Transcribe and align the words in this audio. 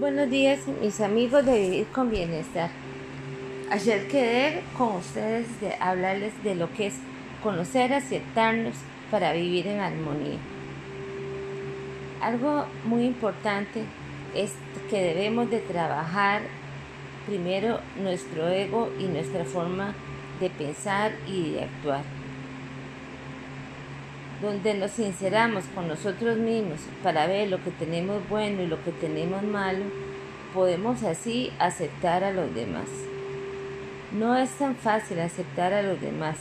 Buenos 0.00 0.28
días, 0.28 0.58
mis 0.82 1.00
amigos 1.00 1.46
de 1.46 1.56
Vivir 1.56 1.86
con 1.86 2.10
Bienestar. 2.10 2.68
Ayer 3.70 4.08
quedé 4.08 4.62
con 4.76 4.96
ustedes 4.96 5.60
de 5.60 5.74
hablarles 5.78 6.32
de 6.42 6.56
lo 6.56 6.72
que 6.72 6.88
es 6.88 6.94
conocer, 7.44 7.92
aceptarnos 7.92 8.74
para 9.12 9.32
vivir 9.32 9.68
en 9.68 9.78
armonía. 9.78 10.38
Algo 12.20 12.66
muy 12.84 13.04
importante 13.04 13.84
es 14.34 14.52
que 14.90 15.00
debemos 15.00 15.48
de 15.50 15.60
trabajar 15.60 16.42
primero 17.26 17.78
nuestro 17.96 18.48
ego 18.48 18.90
y 18.98 19.04
nuestra 19.04 19.44
forma 19.44 19.94
de 20.40 20.50
pensar 20.50 21.12
y 21.28 21.52
de 21.52 21.64
actuar 21.64 22.02
donde 24.44 24.74
nos 24.74 24.92
sinceramos 24.92 25.64
con 25.74 25.88
nosotros 25.88 26.36
mismos 26.36 26.80
para 27.02 27.26
ver 27.26 27.48
lo 27.48 27.62
que 27.62 27.70
tenemos 27.70 28.28
bueno 28.28 28.62
y 28.62 28.66
lo 28.66 28.82
que 28.84 28.92
tenemos 28.92 29.42
malo, 29.42 29.84
podemos 30.52 31.02
así 31.02 31.52
aceptar 31.58 32.22
a 32.22 32.32
los 32.32 32.54
demás. 32.54 32.86
No 34.12 34.36
es 34.36 34.50
tan 34.50 34.76
fácil 34.76 35.18
aceptar 35.20 35.72
a 35.72 35.82
los 35.82 36.00
demás, 36.00 36.36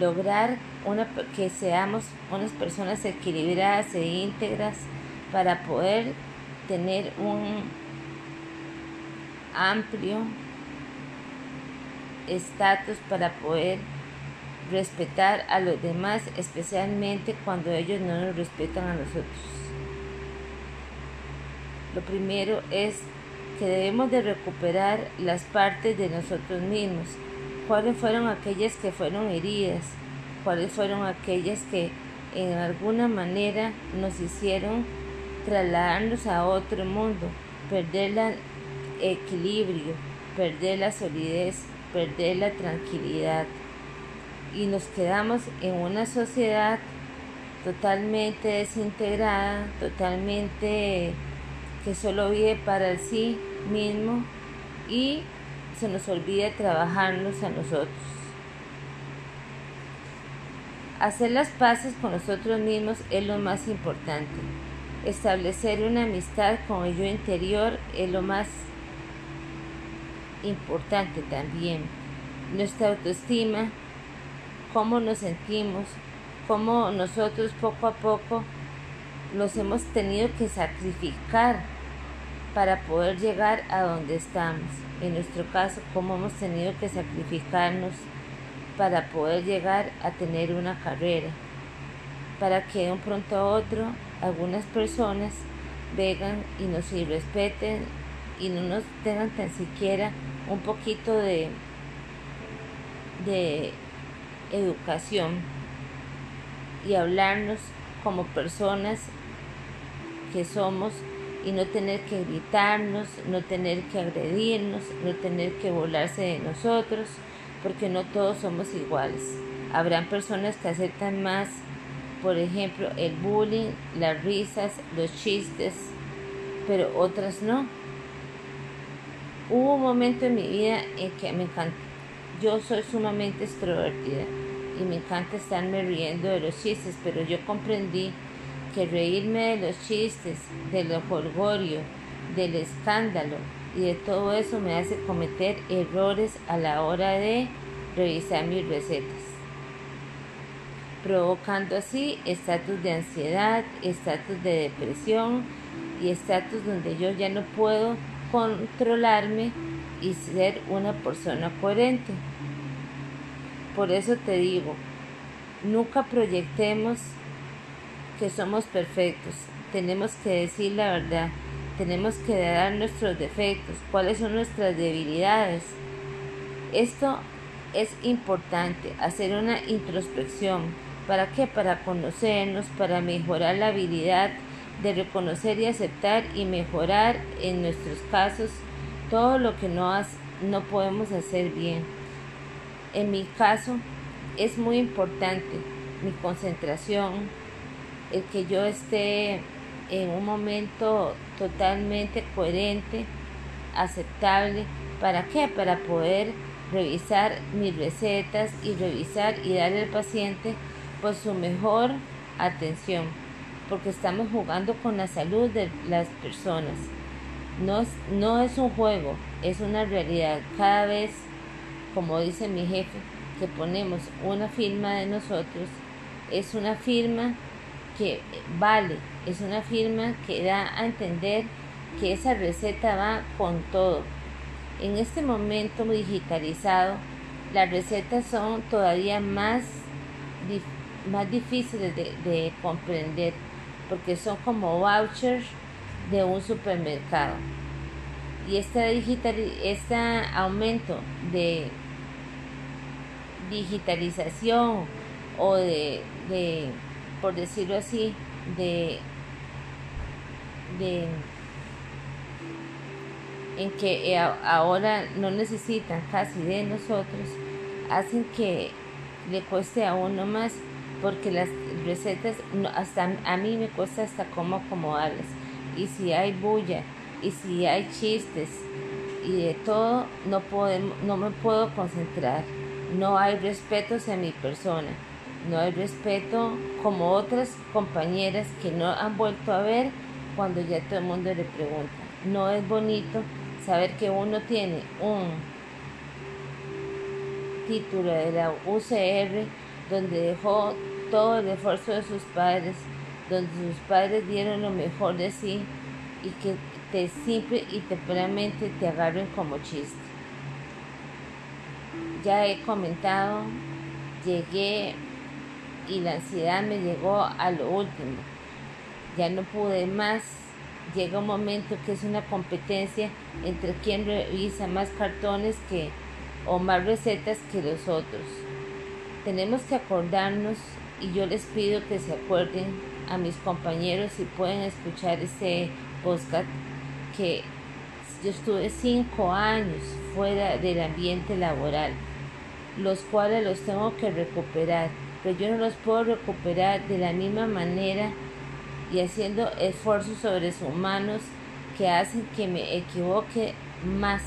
lograr 0.00 0.56
una, 0.86 1.08
que 1.36 1.50
seamos 1.50 2.04
unas 2.30 2.50
personas 2.52 3.04
equilibradas 3.04 3.94
e 3.94 4.04
íntegras 4.04 4.76
para 5.30 5.62
poder 5.64 6.12
tener 6.68 7.12
un 7.18 7.64
amplio 9.54 10.18
estatus 12.26 12.96
para 13.08 13.32
poder 13.34 13.78
respetar 14.70 15.44
a 15.48 15.60
los 15.60 15.80
demás, 15.82 16.22
especialmente 16.36 17.34
cuando 17.44 17.70
ellos 17.70 18.00
no 18.00 18.20
nos 18.20 18.36
respetan 18.36 18.84
a 18.84 18.94
nosotros. 18.94 19.24
Lo 21.94 22.00
primero 22.00 22.60
es 22.70 23.00
que 23.58 23.66
debemos 23.66 24.10
de 24.10 24.22
recuperar 24.22 25.00
las 25.18 25.42
partes 25.42 25.96
de 25.96 26.08
nosotros 26.08 26.60
mismos. 26.62 27.06
¿Cuáles 27.68 27.96
fueron 27.96 28.26
aquellas 28.26 28.74
que 28.76 28.90
fueron 28.90 29.28
heridas? 29.30 29.82
¿Cuáles 30.42 30.72
fueron 30.72 31.06
aquellas 31.06 31.62
que 31.70 31.90
en 32.34 32.52
alguna 32.52 33.06
manera 33.06 33.72
nos 34.00 34.20
hicieron 34.20 34.84
trasladarnos 35.46 36.26
a 36.26 36.46
otro 36.46 36.84
mundo, 36.84 37.28
perder 37.70 38.18
el 38.18 38.34
equilibrio, 39.00 39.94
perder 40.36 40.80
la 40.80 40.90
solidez, 40.90 41.64
perder 41.92 42.38
la 42.38 42.50
tranquilidad? 42.50 43.46
Y 44.54 44.66
nos 44.66 44.84
quedamos 44.84 45.42
en 45.62 45.74
una 45.74 46.06
sociedad 46.06 46.78
totalmente 47.64 48.48
desintegrada, 48.48 49.66
totalmente 49.80 51.12
que 51.84 51.94
solo 51.94 52.30
vive 52.30 52.56
para 52.64 52.96
sí 52.98 53.38
mismo 53.70 54.24
y 54.88 55.22
se 55.78 55.88
nos 55.88 56.08
olvida 56.08 56.50
trabajarnos 56.50 57.42
a 57.42 57.50
nosotros. 57.50 57.88
Hacer 61.00 61.32
las 61.32 61.48
paces 61.48 61.94
con 62.00 62.12
nosotros 62.12 62.60
mismos 62.60 62.98
es 63.10 63.26
lo 63.26 63.38
más 63.38 63.66
importante. 63.68 64.26
Establecer 65.04 65.82
una 65.82 66.04
amistad 66.04 66.56
con 66.68 66.86
el 66.86 66.96
yo 66.96 67.04
interior 67.04 67.78
es 67.96 68.10
lo 68.10 68.22
más 68.22 68.46
importante 70.42 71.22
también. 71.22 71.82
Nuestra 72.56 72.90
autoestima 72.90 73.70
cómo 74.74 74.98
nos 74.98 75.18
sentimos, 75.18 75.86
cómo 76.48 76.90
nosotros 76.90 77.52
poco 77.60 77.86
a 77.86 77.92
poco 77.92 78.42
nos 79.34 79.56
hemos 79.56 79.82
tenido 79.94 80.28
que 80.36 80.48
sacrificar 80.48 81.60
para 82.54 82.80
poder 82.80 83.18
llegar 83.18 83.62
a 83.70 83.82
donde 83.82 84.16
estamos. 84.16 84.68
En 85.00 85.14
nuestro 85.14 85.44
caso, 85.52 85.80
cómo 85.94 86.16
hemos 86.16 86.32
tenido 86.34 86.72
que 86.80 86.88
sacrificarnos 86.88 87.92
para 88.76 89.08
poder 89.10 89.44
llegar 89.44 89.90
a 90.02 90.10
tener 90.10 90.52
una 90.52 90.78
carrera. 90.80 91.28
Para 92.40 92.66
que 92.66 92.86
de 92.86 92.92
un 92.92 92.98
pronto 92.98 93.36
a 93.36 93.44
otro 93.44 93.86
algunas 94.20 94.64
personas 94.66 95.32
vengan 95.96 96.42
y 96.58 96.64
nos 96.64 96.92
irrespeten 96.92 97.84
y 98.40 98.48
no 98.48 98.62
nos 98.62 98.82
tengan 99.04 99.30
tan 99.30 99.50
siquiera 99.50 100.10
un 100.48 100.58
poquito 100.58 101.16
de, 101.16 101.48
de 103.24 103.72
educación 104.52 105.40
y 106.86 106.94
hablarnos 106.94 107.58
como 108.02 108.24
personas 108.24 109.00
que 110.32 110.44
somos 110.44 110.92
y 111.44 111.52
no 111.52 111.66
tener 111.66 112.00
que 112.02 112.24
gritarnos, 112.24 113.08
no 113.28 113.42
tener 113.42 113.82
que 113.84 114.00
agredirnos, 114.00 114.82
no 115.04 115.14
tener 115.14 115.52
que 115.54 115.70
volarse 115.70 116.22
de 116.22 116.38
nosotros, 116.38 117.08
porque 117.62 117.88
no 117.88 118.02
todos 118.04 118.38
somos 118.38 118.74
iguales. 118.74 119.36
Habrán 119.72 120.06
personas 120.06 120.56
que 120.56 120.68
aceptan 120.68 121.22
más, 121.22 121.48
por 122.22 122.38
ejemplo, 122.38 122.88
el 122.96 123.14
bullying, 123.16 123.70
las 123.98 124.22
risas, 124.24 124.72
los 124.96 125.14
chistes, 125.22 125.74
pero 126.66 126.96
otras 126.98 127.42
no. 127.42 127.66
Hubo 129.50 129.74
un 129.74 129.82
momento 129.82 130.24
en 130.26 130.34
mi 130.34 130.48
vida 130.48 130.80
en 130.96 131.10
que 131.12 131.32
me 131.32 131.44
encantó. 131.44 131.83
Yo 132.44 132.60
soy 132.60 132.82
sumamente 132.82 133.44
extrovertida 133.44 134.24
y 134.78 134.84
me 134.84 134.96
encanta 134.96 135.38
estarme 135.38 135.80
riendo 135.80 136.28
de 136.28 136.40
los 136.40 136.62
chistes, 136.62 136.94
pero 137.02 137.22
yo 137.22 137.38
comprendí 137.46 138.12
que 138.74 138.84
reírme 138.84 139.56
de 139.56 139.68
los 139.68 139.88
chistes, 139.88 140.40
de 140.70 140.84
los 140.84 141.02
jolgorio, 141.08 141.80
del 142.36 142.54
escándalo 142.56 143.36
y 143.74 143.80
de 143.86 143.94
todo 143.94 144.34
eso 144.34 144.60
me 144.60 144.74
hace 144.74 144.98
cometer 145.06 145.56
errores 145.70 146.36
a 146.46 146.58
la 146.58 146.82
hora 146.82 147.12
de 147.12 147.48
revisar 147.96 148.44
mis 148.44 148.68
recetas, 148.68 149.22
provocando 151.02 151.78
así 151.78 152.18
estatus 152.26 152.82
de 152.82 152.92
ansiedad, 152.92 153.64
estatus 153.80 154.42
de 154.42 154.68
depresión 154.68 155.44
y 156.02 156.10
estatus 156.10 156.62
donde 156.66 156.98
yo 156.98 157.10
ya 157.10 157.30
no 157.30 157.40
puedo 157.56 157.96
controlarme 158.30 159.50
y 160.02 160.12
ser 160.12 160.60
una 160.68 160.92
persona 160.92 161.50
coherente. 161.62 162.12
Por 163.74 163.90
eso 163.90 164.16
te 164.16 164.38
digo, 164.38 164.74
nunca 165.64 166.04
proyectemos 166.04 166.98
que 168.18 168.30
somos 168.30 168.64
perfectos. 168.64 169.34
Tenemos 169.72 170.12
que 170.22 170.30
decir 170.30 170.72
la 170.72 170.92
verdad. 170.92 171.28
Tenemos 171.76 172.14
que 172.16 172.38
dar 172.38 172.72
nuestros 172.72 173.18
defectos, 173.18 173.74
cuáles 173.90 174.18
son 174.18 174.34
nuestras 174.34 174.76
debilidades. 174.76 175.64
Esto 176.72 177.18
es 177.72 177.90
importante, 178.04 178.92
hacer 179.00 179.36
una 179.36 179.60
introspección. 179.64 180.62
¿Para 181.08 181.32
qué? 181.32 181.48
Para 181.48 181.80
conocernos, 181.80 182.66
para 182.78 183.00
mejorar 183.00 183.56
la 183.56 183.68
habilidad 183.68 184.30
de 184.82 184.94
reconocer 184.94 185.58
y 185.58 185.66
aceptar 185.66 186.24
y 186.36 186.44
mejorar 186.44 187.16
en 187.42 187.62
nuestros 187.62 187.98
casos 188.10 188.50
todo 189.10 189.38
lo 189.38 189.56
que 189.58 189.68
no, 189.68 189.92
no 190.42 190.60
podemos 190.62 191.10
hacer 191.10 191.50
bien. 191.50 192.03
En 192.94 193.10
mi 193.10 193.24
caso 193.36 193.76
es 194.36 194.56
muy 194.56 194.78
importante 194.78 195.60
mi 196.02 196.12
concentración, 196.22 197.28
el 198.12 198.22
que 198.24 198.46
yo 198.46 198.64
esté 198.64 199.40
en 199.90 200.10
un 200.10 200.24
momento 200.24 201.14
totalmente 201.38 202.24
coherente, 202.34 203.04
aceptable. 203.74 204.64
¿Para 205.00 205.24
qué? 205.24 205.48
Para 205.48 205.78
poder 205.78 206.32
revisar 206.72 207.32
mis 207.52 207.76
recetas 207.76 208.52
y 208.62 208.74
revisar 208.74 209.34
y 209.44 209.54
darle 209.54 209.82
al 209.82 209.88
paciente 209.88 210.54
pues 211.02 211.18
su 211.18 211.34
mejor 211.34 211.90
atención, 212.38 213.06
porque 213.68 213.90
estamos 213.90 214.28
jugando 214.30 214.74
con 214.74 214.96
la 214.96 215.06
salud 215.06 215.50
de 215.50 215.68
las 215.88 216.06
personas. 216.22 216.76
No 217.64 217.80
es, 217.80 217.88
no 218.12 218.40
es 218.40 218.56
un 218.58 218.70
juego, 218.70 219.14
es 219.42 219.60
una 219.60 219.84
realidad. 219.84 220.40
Cada 220.56 220.86
vez 220.86 221.10
como 221.94 222.20
dice 222.20 222.48
mi 222.48 222.66
jefe, 222.66 222.98
que 223.38 223.46
ponemos 223.46 224.00
una 224.24 224.48
firma 224.48 224.94
de 224.94 225.06
nosotros, 225.06 225.68
es 226.30 226.54
una 226.54 226.74
firma 226.74 227.34
que 227.96 228.20
vale, 228.58 228.96
es 229.26 229.40
una 229.40 229.62
firma 229.62 230.14
que 230.26 230.44
da 230.44 230.76
a 230.76 230.86
entender 230.86 231.44
que 232.00 232.12
esa 232.12 232.34
receta 232.34 232.96
va 232.96 233.22
con 233.38 233.62
todo. 233.70 234.02
En 234.80 234.96
este 234.96 235.22
momento 235.22 235.84
digitalizado, 235.84 236.96
las 237.52 237.70
recetas 237.70 238.26
son 238.26 238.62
todavía 238.62 239.20
más, 239.20 239.62
más 241.10 241.30
difíciles 241.30 241.94
de, 241.94 242.12
de 242.24 242.52
comprender 242.60 243.32
porque 243.88 244.16
son 244.16 244.36
como 244.44 244.78
vouchers 244.78 245.44
de 246.10 246.24
un 246.24 246.40
supermercado. 246.42 247.34
Y 248.48 248.56
este, 248.56 248.90
digital, 248.90 249.36
este 249.62 249.96
aumento 250.34 250.98
de 251.32 251.68
digitalización 253.50 254.84
o 255.38 255.54
de, 255.56 256.00
de 256.28 256.68
por 257.20 257.34
decirlo 257.34 257.76
así, 257.76 258.14
de, 258.56 258.98
de 260.78 261.08
en 263.56 263.70
que 263.72 264.12
eh, 264.12 264.18
ahora 264.18 265.04
no 265.16 265.30
necesitan 265.30 266.02
casi 266.10 266.40
de 266.40 266.64
nosotros, 266.64 267.28
hacen 267.90 268.24
que 268.36 268.70
le 269.30 269.42
cueste 269.42 269.86
a 269.86 269.94
uno 269.94 270.26
más, 270.26 270.52
porque 271.00 271.30
las 271.30 271.48
recetas, 271.84 272.36
hasta 272.74 273.16
a 273.24 273.36
mí 273.36 273.56
me 273.56 273.68
cuesta 273.68 274.02
hasta 274.02 274.24
cómo 274.26 274.56
acomodarlas. 274.56 275.26
Y 275.76 275.86
si 275.86 276.12
hay 276.12 276.32
bulla, 276.32 276.82
y 277.22 277.30
si 277.30 277.66
hay 277.66 277.88
chistes, 277.88 278.48
y 279.24 279.42
de 279.42 279.54
todo, 279.54 280.06
no, 280.28 280.40
podemos, 280.40 280.96
no 281.04 281.16
me 281.16 281.30
puedo 281.30 281.74
concentrar. 281.74 282.42
No 282.98 283.18
hay 283.18 283.36
respeto 283.38 283.96
hacia 283.96 284.16
mi 284.16 284.30
persona. 284.30 284.88
No 285.50 285.58
hay 285.58 285.72
respeto 285.72 286.56
como 286.82 287.10
otras 287.10 287.56
compañeras 287.72 288.46
que 288.62 288.70
no 288.70 288.90
han 288.90 289.16
vuelto 289.16 289.52
a 289.52 289.62
ver 289.62 289.90
cuando 290.36 290.60
ya 290.60 290.80
todo 290.88 291.00
el 291.00 291.04
mundo 291.04 291.34
le 291.34 291.44
pregunta. 291.44 291.92
No 292.24 292.50
es 292.50 292.66
bonito 292.66 293.22
saber 293.64 293.96
que 293.96 294.10
uno 294.10 294.40
tiene 294.42 294.80
un 295.00 295.32
título 297.66 298.12
de 298.12 298.32
la 298.32 298.52
UCR 298.66 299.46
donde 299.90 300.20
dejó 300.20 300.74
todo 301.10 301.38
el 301.38 301.48
esfuerzo 301.48 301.92
de 301.92 302.02
sus 302.02 302.22
padres, 302.34 302.76
donde 303.28 303.50
sus 303.52 303.80
padres 303.88 304.26
dieron 304.26 304.62
lo 304.62 304.70
mejor 304.70 305.16
de 305.16 305.30
sí 305.30 305.60
y 306.22 306.28
que 306.42 306.54
te 306.90 307.08
simple 307.08 307.64
y 307.70 307.80
temporalmente 307.80 308.70
te 308.80 308.88
agarren 308.88 309.26
como 309.34 309.58
chiste. 309.58 310.13
Ya 312.24 312.46
he 312.46 312.62
comentado, 312.62 313.42
llegué 314.24 314.94
y 315.88 316.00
la 316.00 316.14
ansiedad 316.14 316.62
me 316.62 316.78
llegó 316.78 317.22
a 317.22 317.50
lo 317.50 317.68
último. 317.68 318.16
Ya 319.18 319.28
no 319.28 319.42
pude 319.42 319.86
más. 319.86 320.22
Llega 320.94 321.18
un 321.18 321.26
momento 321.26 321.76
que 321.84 321.92
es 321.92 322.04
una 322.04 322.22
competencia 322.22 323.10
entre 323.44 323.72
quien 323.74 324.06
revisa 324.06 324.66
más 324.66 324.88
cartones 324.98 325.56
que 325.68 325.90
o 326.46 326.58
más 326.58 326.84
recetas 326.84 327.38
que 327.50 327.62
los 327.62 327.88
otros. 327.88 328.22
Tenemos 329.24 329.62
que 329.62 329.74
acordarnos 329.76 330.56
y 331.00 331.12
yo 331.12 331.26
les 331.26 331.42
pido 331.46 331.86
que 331.88 331.98
se 331.98 332.12
acuerden 332.12 332.66
a 333.08 333.18
mis 333.18 333.34
compañeros 333.36 334.12
si 334.12 334.24
pueden 334.24 334.60
escuchar 334.60 335.18
este 335.20 335.70
podcast 336.02 336.46
que 337.16 337.42
yo 338.22 338.30
estuve 338.30 338.70
cinco 338.70 339.32
años 339.32 339.82
fuera 340.14 340.56
del 340.56 340.80
ambiente 340.80 341.36
laboral, 341.36 341.92
los 342.78 343.00
cuales 343.00 343.44
los 343.44 343.60
tengo 343.60 343.96
que 343.96 344.10
recuperar 344.10 344.88
pero 345.24 345.38
yo 345.38 345.50
no 345.52 345.56
los 345.56 345.72
puedo 345.76 346.04
recuperar 346.04 346.86
de 346.86 346.98
la 346.98 347.12
misma 347.12 347.46
manera 347.46 348.10
y 348.92 349.00
haciendo 349.00 349.50
esfuerzos 349.58 350.18
sobrehumanos 350.18 351.22
que 351.78 351.88
hacen 351.88 352.28
que 352.36 352.46
me 352.46 352.76
equivoque 352.76 353.54
más. 353.98 354.20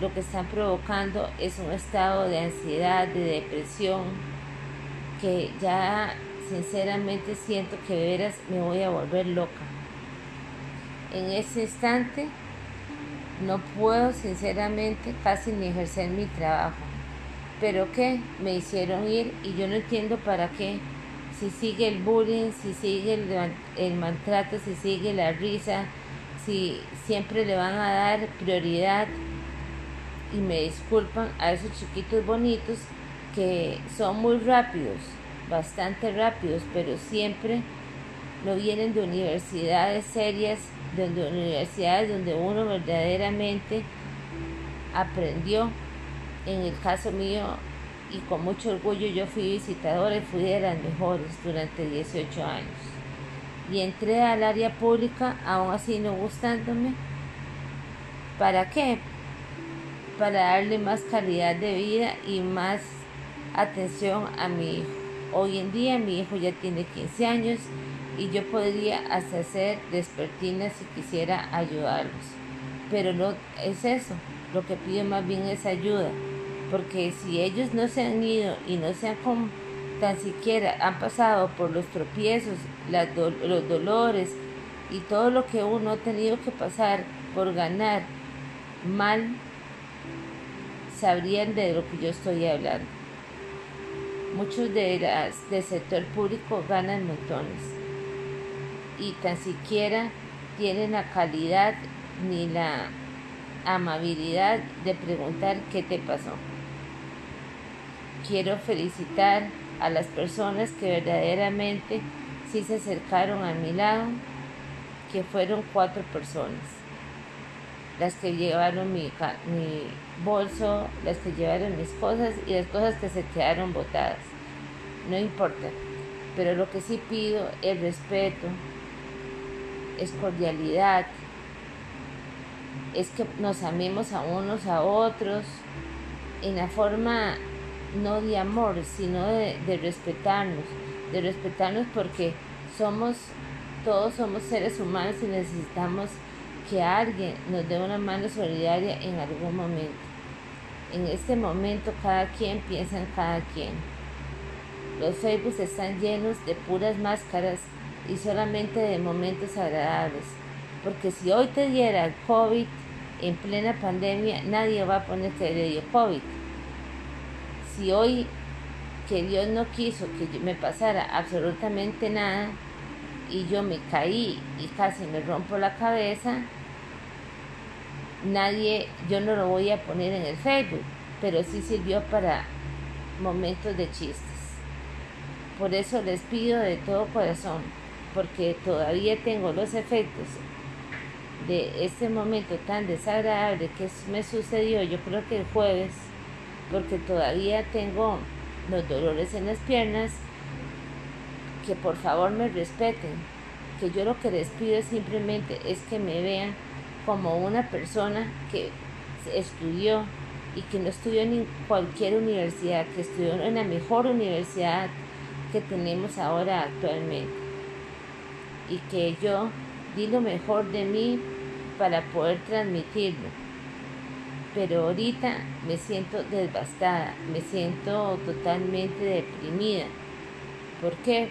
Lo 0.00 0.12
que 0.12 0.20
están 0.20 0.46
provocando 0.46 1.30
es 1.38 1.56
un 1.60 1.70
estado 1.70 2.28
de 2.28 2.40
ansiedad, 2.40 3.06
de 3.06 3.20
depresión, 3.20 4.02
que 5.20 5.52
ya 5.60 6.14
sinceramente 6.48 7.36
siento 7.36 7.76
que 7.86 7.94
de 7.94 8.06
veras 8.06 8.34
me 8.50 8.60
voy 8.60 8.82
a 8.82 8.90
volver 8.90 9.26
loca. 9.28 9.52
En 11.14 11.30
ese 11.30 11.62
instante 11.62 12.26
no 13.46 13.58
puedo 13.78 14.12
sinceramente 14.12 15.14
casi 15.22 15.52
ni 15.52 15.68
ejercer 15.68 16.10
mi 16.10 16.24
trabajo 16.24 16.91
pero 17.62 17.92
que 17.92 18.18
me 18.42 18.56
hicieron 18.56 19.08
ir 19.08 19.32
y 19.44 19.54
yo 19.54 19.68
no 19.68 19.74
entiendo 19.74 20.16
para 20.16 20.48
qué. 20.50 20.78
Si 21.38 21.48
sigue 21.48 21.86
el 21.86 22.02
bullying, 22.02 22.50
si 22.50 22.74
sigue 22.74 23.14
el, 23.76 23.94
maltrato, 23.94 24.58
si 24.58 24.74
sigue 24.74 25.14
la 25.14 25.30
risa, 25.30 25.84
si 26.44 26.80
siempre 27.06 27.46
le 27.46 27.54
van 27.54 27.74
a 27.74 27.92
dar 27.92 28.26
prioridad 28.40 29.06
y 30.34 30.38
me 30.38 30.62
disculpan 30.62 31.28
a 31.38 31.52
esos 31.52 31.70
chiquitos 31.78 32.26
bonitos 32.26 32.78
que 33.32 33.78
son 33.96 34.16
muy 34.20 34.38
rápidos, 34.38 34.98
bastante 35.48 36.12
rápidos, 36.12 36.62
pero 36.74 36.98
siempre 36.98 37.62
no 38.44 38.56
vienen 38.56 38.92
de 38.92 39.02
universidades 39.02 40.04
serias, 40.06 40.58
de 40.96 41.04
universidades 41.04 42.10
donde 42.10 42.34
uno 42.34 42.66
verdaderamente 42.66 43.84
aprendió 44.94 45.70
en 46.46 46.62
el 46.62 46.78
caso 46.80 47.10
mío, 47.12 47.42
y 48.12 48.18
con 48.28 48.44
mucho 48.44 48.70
orgullo, 48.72 49.06
yo 49.06 49.26
fui 49.26 49.52
visitadora 49.52 50.16
y 50.16 50.20
fui 50.20 50.42
de 50.42 50.60
las 50.60 50.76
mejores 50.82 51.26
durante 51.42 51.88
18 51.88 52.44
años. 52.44 52.68
Y 53.72 53.80
entré 53.80 54.20
al 54.20 54.42
área 54.42 54.70
pública, 54.70 55.36
aún 55.46 55.72
así 55.72 55.98
no 55.98 56.12
gustándome. 56.14 56.92
¿Para 58.38 58.68
qué? 58.68 58.98
Para 60.18 60.40
darle 60.40 60.78
más 60.78 61.00
calidad 61.10 61.56
de 61.56 61.74
vida 61.74 62.14
y 62.26 62.40
más 62.40 62.82
atención 63.54 64.26
a 64.38 64.48
mi 64.48 64.78
hijo. 64.78 64.88
Hoy 65.32 65.58
en 65.58 65.72
día 65.72 65.98
mi 65.98 66.20
hijo 66.20 66.36
ya 66.36 66.52
tiene 66.52 66.84
15 66.84 67.26
años 67.26 67.60
y 68.18 68.28
yo 68.28 68.44
podría 68.50 68.98
hasta 69.10 69.38
hacer 69.38 69.78
despertinas 69.90 70.74
si 70.74 70.84
quisiera 71.00 71.48
ayudarlos. 71.56 72.26
Pero 72.90 73.14
no 73.14 73.32
es 73.64 73.84
eso. 73.86 74.14
Lo 74.52 74.66
que 74.66 74.76
pido 74.76 75.04
más 75.04 75.26
bien 75.26 75.42
es 75.44 75.64
ayuda 75.64 76.10
porque 76.72 77.12
si 77.12 77.38
ellos 77.38 77.74
no 77.74 77.86
se 77.86 78.02
han 78.02 78.24
ido 78.24 78.56
y 78.66 78.76
no 78.76 78.94
se 78.94 79.10
han 79.10 79.16
tan 80.00 80.18
siquiera 80.18 80.74
han 80.80 80.98
pasado 80.98 81.48
por 81.48 81.70
los 81.70 81.84
tropiezos, 81.88 82.54
los 82.90 83.68
dolores 83.68 84.34
y 84.90 85.00
todo 85.00 85.30
lo 85.30 85.46
que 85.46 85.62
uno 85.62 85.90
ha 85.90 85.96
tenido 85.98 86.40
que 86.40 86.50
pasar 86.50 87.04
por 87.34 87.52
ganar 87.52 88.02
mal, 88.88 89.28
sabrían 90.98 91.54
de 91.54 91.74
lo 91.74 91.88
que 91.90 91.98
yo 92.04 92.08
estoy 92.08 92.46
hablando. 92.46 92.86
Muchos 94.34 94.72
de 94.72 94.98
las 94.98 95.50
del 95.50 95.62
sector 95.62 96.02
público 96.06 96.64
ganan 96.66 97.06
montones 97.06 97.74
y 98.98 99.12
tan 99.22 99.36
siquiera 99.36 100.10
tienen 100.56 100.92
la 100.92 101.10
calidad 101.12 101.74
ni 102.30 102.48
la 102.48 102.86
amabilidad 103.66 104.60
de 104.86 104.94
preguntar 104.94 105.58
qué 105.70 105.82
te 105.82 105.98
pasó. 105.98 106.32
Quiero 108.26 108.56
felicitar 108.58 109.48
a 109.80 109.90
las 109.90 110.06
personas 110.06 110.70
que 110.70 110.90
verdaderamente 110.90 112.00
sí 112.50 112.62
se 112.62 112.76
acercaron 112.76 113.42
a 113.42 113.52
mi 113.52 113.72
lado, 113.72 114.04
que 115.12 115.24
fueron 115.24 115.62
cuatro 115.72 116.02
personas. 116.12 116.60
Las 117.98 118.14
que 118.14 118.36
llevaron 118.36 118.92
mi, 118.92 119.10
bolso, 120.24 120.86
las 121.04 121.16
que 121.18 121.32
llevaron 121.32 121.76
mis 121.76 121.90
cosas 122.00 122.34
y 122.46 122.54
las 122.54 122.66
cosas 122.66 122.94
que 122.96 123.08
se 123.08 123.24
quedaron 123.34 123.72
botadas. 123.72 124.18
No 125.10 125.18
importa, 125.18 125.68
pero 126.36 126.54
lo 126.54 126.70
que 126.70 126.80
sí 126.80 127.00
pido 127.10 127.48
es 127.60 127.80
respeto, 127.80 128.46
es 129.98 130.12
cordialidad, 130.12 131.06
es 132.94 133.10
que 133.10 133.24
nos 133.40 133.62
amemos 133.62 134.12
a 134.12 134.22
unos 134.22 134.66
a 134.66 134.82
otros 134.82 135.44
en 136.42 136.56
la 136.56 136.68
forma 136.68 137.36
no 137.94 138.20
de 138.20 138.38
amor, 138.38 138.76
sino 138.84 139.26
de, 139.26 139.78
respetarnos, 139.82 140.64
de 141.12 141.20
respetarnos 141.20 141.86
porque 141.94 142.32
somos, 142.76 143.16
todos 143.84 144.14
somos 144.14 144.42
seres 144.42 144.80
humanos 144.80 145.16
y 145.22 145.26
necesitamos 145.26 146.10
que 146.70 146.82
alguien 146.82 147.34
nos 147.50 147.68
dé 147.68 147.78
una 147.78 147.98
mano 147.98 148.28
solidaria 148.28 149.00
en 149.00 149.18
algún 149.18 149.56
momento. 149.56 149.92
En 150.92 151.06
este 151.06 151.36
momento 151.36 151.92
cada 152.02 152.26
quien 152.32 152.60
piensa 152.60 152.98
en 152.98 153.06
cada 153.16 153.40
quien. 153.54 153.70
Los 155.00 155.16
Facebook 155.16 155.54
están 155.58 156.00
llenos 156.00 156.44
de 156.46 156.54
puras 156.54 156.98
máscaras 156.98 157.58
y 158.08 158.16
solamente 158.16 158.78
de 158.78 158.98
momentos 158.98 159.56
agradables. 159.56 160.24
Porque 160.84 161.10
si 161.10 161.30
hoy 161.30 161.46
te 161.48 161.68
diera 161.68 162.06
el 162.06 162.14
COVID 162.26 162.66
en 163.20 163.36
plena 163.36 163.74
pandemia, 163.80 164.42
nadie 164.44 164.84
va 164.84 164.96
a 164.96 165.06
poner 165.06 165.30
que 165.32 165.50
le 165.50 165.68
dio 165.70 165.82
COVID 165.92 166.20
si 167.76 167.92
hoy 167.92 168.26
que 169.08 169.22
Dios 169.22 169.48
no 169.48 169.70
quiso 169.70 170.06
que 170.18 170.38
me 170.38 170.54
pasara 170.54 171.04
absolutamente 171.16 172.08
nada 172.10 172.48
y 173.30 173.46
yo 173.46 173.62
me 173.62 173.78
caí 173.90 174.38
y 174.58 174.66
casi 174.76 175.04
me 175.06 175.20
rompo 175.20 175.58
la 175.58 175.76
cabeza, 175.76 176.42
nadie, 178.24 178.88
yo 179.08 179.20
no 179.20 179.36
lo 179.36 179.48
voy 179.48 179.70
a 179.70 179.82
poner 179.82 180.12
en 180.12 180.26
el 180.26 180.36
Facebook, 180.36 180.82
pero 181.20 181.42
sí 181.42 181.62
sirvió 181.62 182.02
para 182.04 182.44
momentos 183.20 183.76
de 183.76 183.90
chistes. 183.90 184.18
Por 185.58 185.74
eso 185.74 186.02
les 186.02 186.20
pido 186.22 186.60
de 186.60 186.76
todo 186.76 187.06
corazón, 187.06 187.62
porque 188.14 188.56
todavía 188.64 189.16
tengo 189.22 189.52
los 189.52 189.74
efectos 189.74 190.26
de 191.46 191.84
este 191.84 192.08
momento 192.08 192.54
tan 192.66 192.86
desagradable 192.86 193.68
que 193.76 193.88
me 194.10 194.22
sucedió, 194.22 194.82
yo 194.82 194.98
creo 195.00 195.26
que 195.28 195.38
el 195.38 195.44
jueves, 195.52 195.92
porque 196.70 196.98
todavía 196.98 197.64
tengo 197.72 198.18
los 198.70 198.88
dolores 198.88 199.34
en 199.34 199.46
las 199.46 199.58
piernas, 199.58 200.12
que 201.66 201.74
por 201.74 201.96
favor 201.96 202.30
me 202.30 202.48
respeten, 202.48 203.12
que 203.80 203.90
yo 203.90 204.04
lo 204.04 204.18
que 204.20 204.30
les 204.30 204.48
pido 204.48 204.80
simplemente 204.82 205.58
es 205.66 205.80
que 205.90 205.98
me 205.98 206.22
vean 206.22 206.54
como 207.06 207.36
una 207.36 207.68
persona 207.68 208.30
que 208.50 208.70
estudió 209.34 210.04
y 210.54 210.62
que 210.62 210.78
no 210.78 210.88
estudió 210.88 211.22
en 211.22 211.46
cualquier 211.66 212.16
universidad, 212.16 212.86
que 212.94 213.02
estudió 213.02 213.34
en 213.42 213.54
la 213.54 213.64
mejor 213.64 214.06
universidad 214.06 214.88
que 215.52 215.60
tenemos 215.60 216.18
ahora 216.18 216.62
actualmente. 216.62 217.32
Y 218.68 218.78
que 218.90 219.16
yo 219.22 219.48
di 219.96 220.06
lo 220.06 220.20
mejor 220.20 220.70
de 220.70 220.84
mí 220.84 221.20
para 221.78 222.02
poder 222.12 222.38
transmitirlo. 222.48 223.28
Pero 224.54 224.88
ahorita 224.88 225.38
me 225.66 225.76
siento 225.76 226.22
devastada, 226.24 227.14
me 227.32 227.40
siento 227.40 228.18
totalmente 228.26 229.02
deprimida. 229.02 229.84
¿Por 230.80 230.92
qué? 230.96 231.30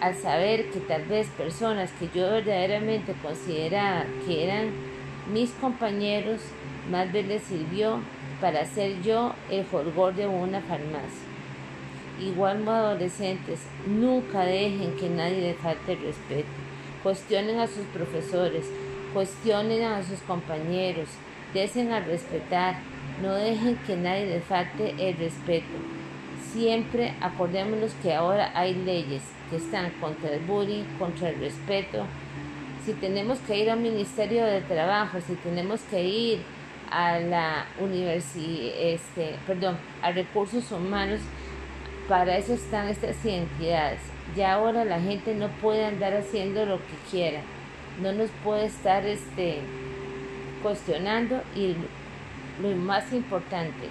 Al 0.00 0.14
saber 0.14 0.70
que 0.70 0.80
tal 0.80 1.04
vez 1.04 1.28
personas 1.28 1.90
que 1.92 2.08
yo 2.14 2.30
verdaderamente 2.30 3.14
consideraba 3.22 4.04
que 4.26 4.44
eran 4.44 4.70
mis 5.32 5.50
compañeros, 5.52 6.40
más 6.90 7.12
bien 7.12 7.28
les 7.28 7.42
sirvió 7.42 8.00
para 8.40 8.64
ser 8.64 9.02
yo 9.02 9.34
el 9.50 9.66
jolgor 9.66 10.14
de 10.14 10.26
una 10.26 10.60
farmacia. 10.60 11.26
Igual 12.20 12.66
adolescentes, 12.66 13.60
nunca 13.86 14.40
dejen 14.40 14.96
que 14.96 15.10
nadie 15.10 15.40
les 15.40 15.56
falte 15.56 15.92
el 15.92 16.00
respeto. 16.00 16.48
Cuestionen 17.02 17.58
a 17.58 17.66
sus 17.66 17.84
profesores, 17.86 18.66
cuestionen 19.12 19.82
a 19.82 20.02
sus 20.02 20.20
compañeros, 20.20 21.08
desen 21.54 21.92
a 21.92 22.00
respetar, 22.00 22.76
no 23.22 23.34
dejen 23.34 23.76
que 23.86 23.96
nadie 23.96 24.26
les 24.26 24.44
falte 24.44 24.94
el 24.98 25.16
respeto. 25.16 25.66
Siempre 26.52 27.14
acordémonos 27.20 27.92
que 28.02 28.14
ahora 28.14 28.50
hay 28.54 28.74
leyes 28.74 29.22
que 29.50 29.56
están 29.56 29.90
contra 30.00 30.30
el 30.30 30.40
bullying, 30.40 30.84
contra 30.98 31.30
el 31.30 31.38
respeto. 31.38 32.06
Si 32.84 32.92
tenemos 32.94 33.38
que 33.40 33.58
ir 33.58 33.70
al 33.70 33.80
Ministerio 33.80 34.44
de 34.44 34.60
Trabajo, 34.60 35.18
si 35.20 35.34
tenemos 35.34 35.80
que 35.82 36.04
ir 36.04 36.42
a 36.90 37.18
la 37.18 37.66
universidad, 37.80 38.72
este, 38.78 39.34
perdón, 39.46 39.76
a 40.02 40.12
recursos 40.12 40.70
humanos, 40.70 41.20
para 42.08 42.36
eso 42.36 42.54
están 42.54 42.88
estas 42.88 43.24
entidades. 43.24 44.00
Ya 44.36 44.54
ahora 44.54 44.84
la 44.84 45.00
gente 45.00 45.34
no 45.34 45.48
puede 45.60 45.84
andar 45.84 46.14
haciendo 46.14 46.64
lo 46.66 46.78
que 46.78 46.94
quiera, 47.10 47.40
no 48.00 48.12
nos 48.12 48.30
puede 48.44 48.66
estar 48.66 49.04
este, 49.06 49.60
cuestionando 50.66 51.42
y 51.54 51.76
lo 52.60 52.76
más 52.76 53.12
importante, 53.12 53.88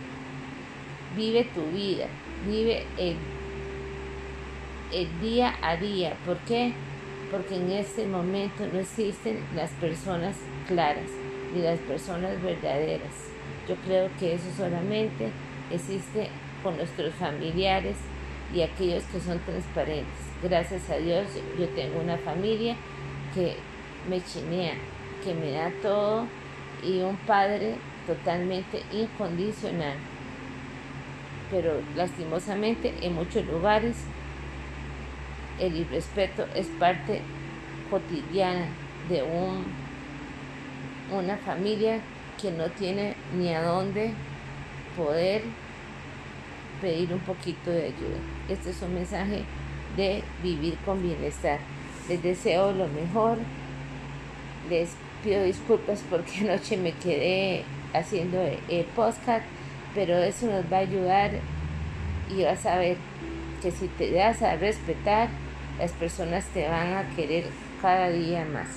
vive 1.15 1.45
tu 1.55 1.65
vida, 1.67 2.07
vive 2.45 2.83
el, 2.97 3.15
día 5.21 5.55
a 5.61 5.77
día. 5.77 6.17
¿Por 6.25 6.37
qué? 6.39 6.73
Porque 7.31 7.55
en 7.55 7.71
este 7.71 8.05
momento 8.05 8.67
no 8.73 8.79
existen 8.79 9.39
las 9.55 9.71
personas 9.71 10.35
claras 10.67 11.09
y 11.55 11.59
las 11.59 11.79
personas 11.79 12.43
verdaderas. 12.43 13.29
Yo 13.69 13.75
creo 13.85 14.09
que 14.19 14.33
eso 14.33 14.49
solamente 14.57 15.29
existe 15.71 16.27
con 16.61 16.75
nuestros 16.75 17.13
familiares 17.15 17.95
y 18.53 18.63
aquellos 18.63 19.03
que 19.05 19.21
son 19.21 19.39
transparentes. 19.39 20.25
Gracias 20.43 20.89
a 20.89 20.97
Dios 20.97 21.25
yo 21.57 21.69
tengo 21.69 22.01
una 22.01 22.17
familia 22.17 22.75
que 23.33 23.55
me 24.09 24.21
chinea, 24.21 24.73
que 25.23 25.33
me 25.33 25.51
da 25.51 25.71
todo 25.81 26.27
y 26.83 27.01
un 27.01 27.17
padre 27.17 27.75
totalmente 28.07 28.81
incondicional. 28.91 29.97
Pero 31.51 31.81
lastimosamente 31.95 32.93
en 33.01 33.13
muchos 33.13 33.45
lugares 33.45 33.95
el 35.59 35.75
irrespeto 35.75 36.45
es 36.55 36.67
parte 36.79 37.21
cotidiana 37.89 38.67
de 39.09 39.23
un 39.23 39.85
una 41.11 41.37
familia 41.37 41.99
que 42.41 42.51
no 42.51 42.69
tiene 42.71 43.15
ni 43.37 43.53
a 43.53 43.61
dónde 43.61 44.11
poder 44.97 45.43
pedir 46.81 47.13
un 47.13 47.19
poquito 47.19 47.69
de 47.69 47.85
ayuda. 47.85 48.17
Este 48.49 48.71
es 48.71 48.81
un 48.81 48.93
mensaje 48.93 49.43
de 49.95 50.23
vivir 50.43 50.77
con 50.85 51.01
bienestar. 51.01 51.59
Les 52.09 52.21
deseo 52.21 52.71
lo 52.71 52.87
mejor. 52.87 53.37
Les 54.69 54.89
pido 55.25 55.43
disculpas 55.43 56.03
porque 56.09 56.39
anoche 56.41 56.77
me 56.77 56.93
quedé 56.93 57.63
haciendo 57.93 58.39
el 58.69 58.85
podcast, 58.95 59.45
pero 59.95 60.17
eso 60.19 60.45
nos 60.45 60.71
va 60.71 60.77
a 60.77 60.81
ayudar 60.81 61.31
y 62.29 62.43
vas 62.43 62.65
a 62.65 62.77
ver 62.77 62.97
que 63.61 63.71
si 63.71 63.87
te 63.87 64.11
das 64.11 64.41
a 64.43 64.55
respetar, 64.55 65.29
las 65.79 65.91
personas 65.93 66.45
te 66.53 66.67
van 66.67 66.93
a 66.93 67.09
querer 67.15 67.45
cada 67.81 68.09
día 68.09 68.45
más. 68.45 68.67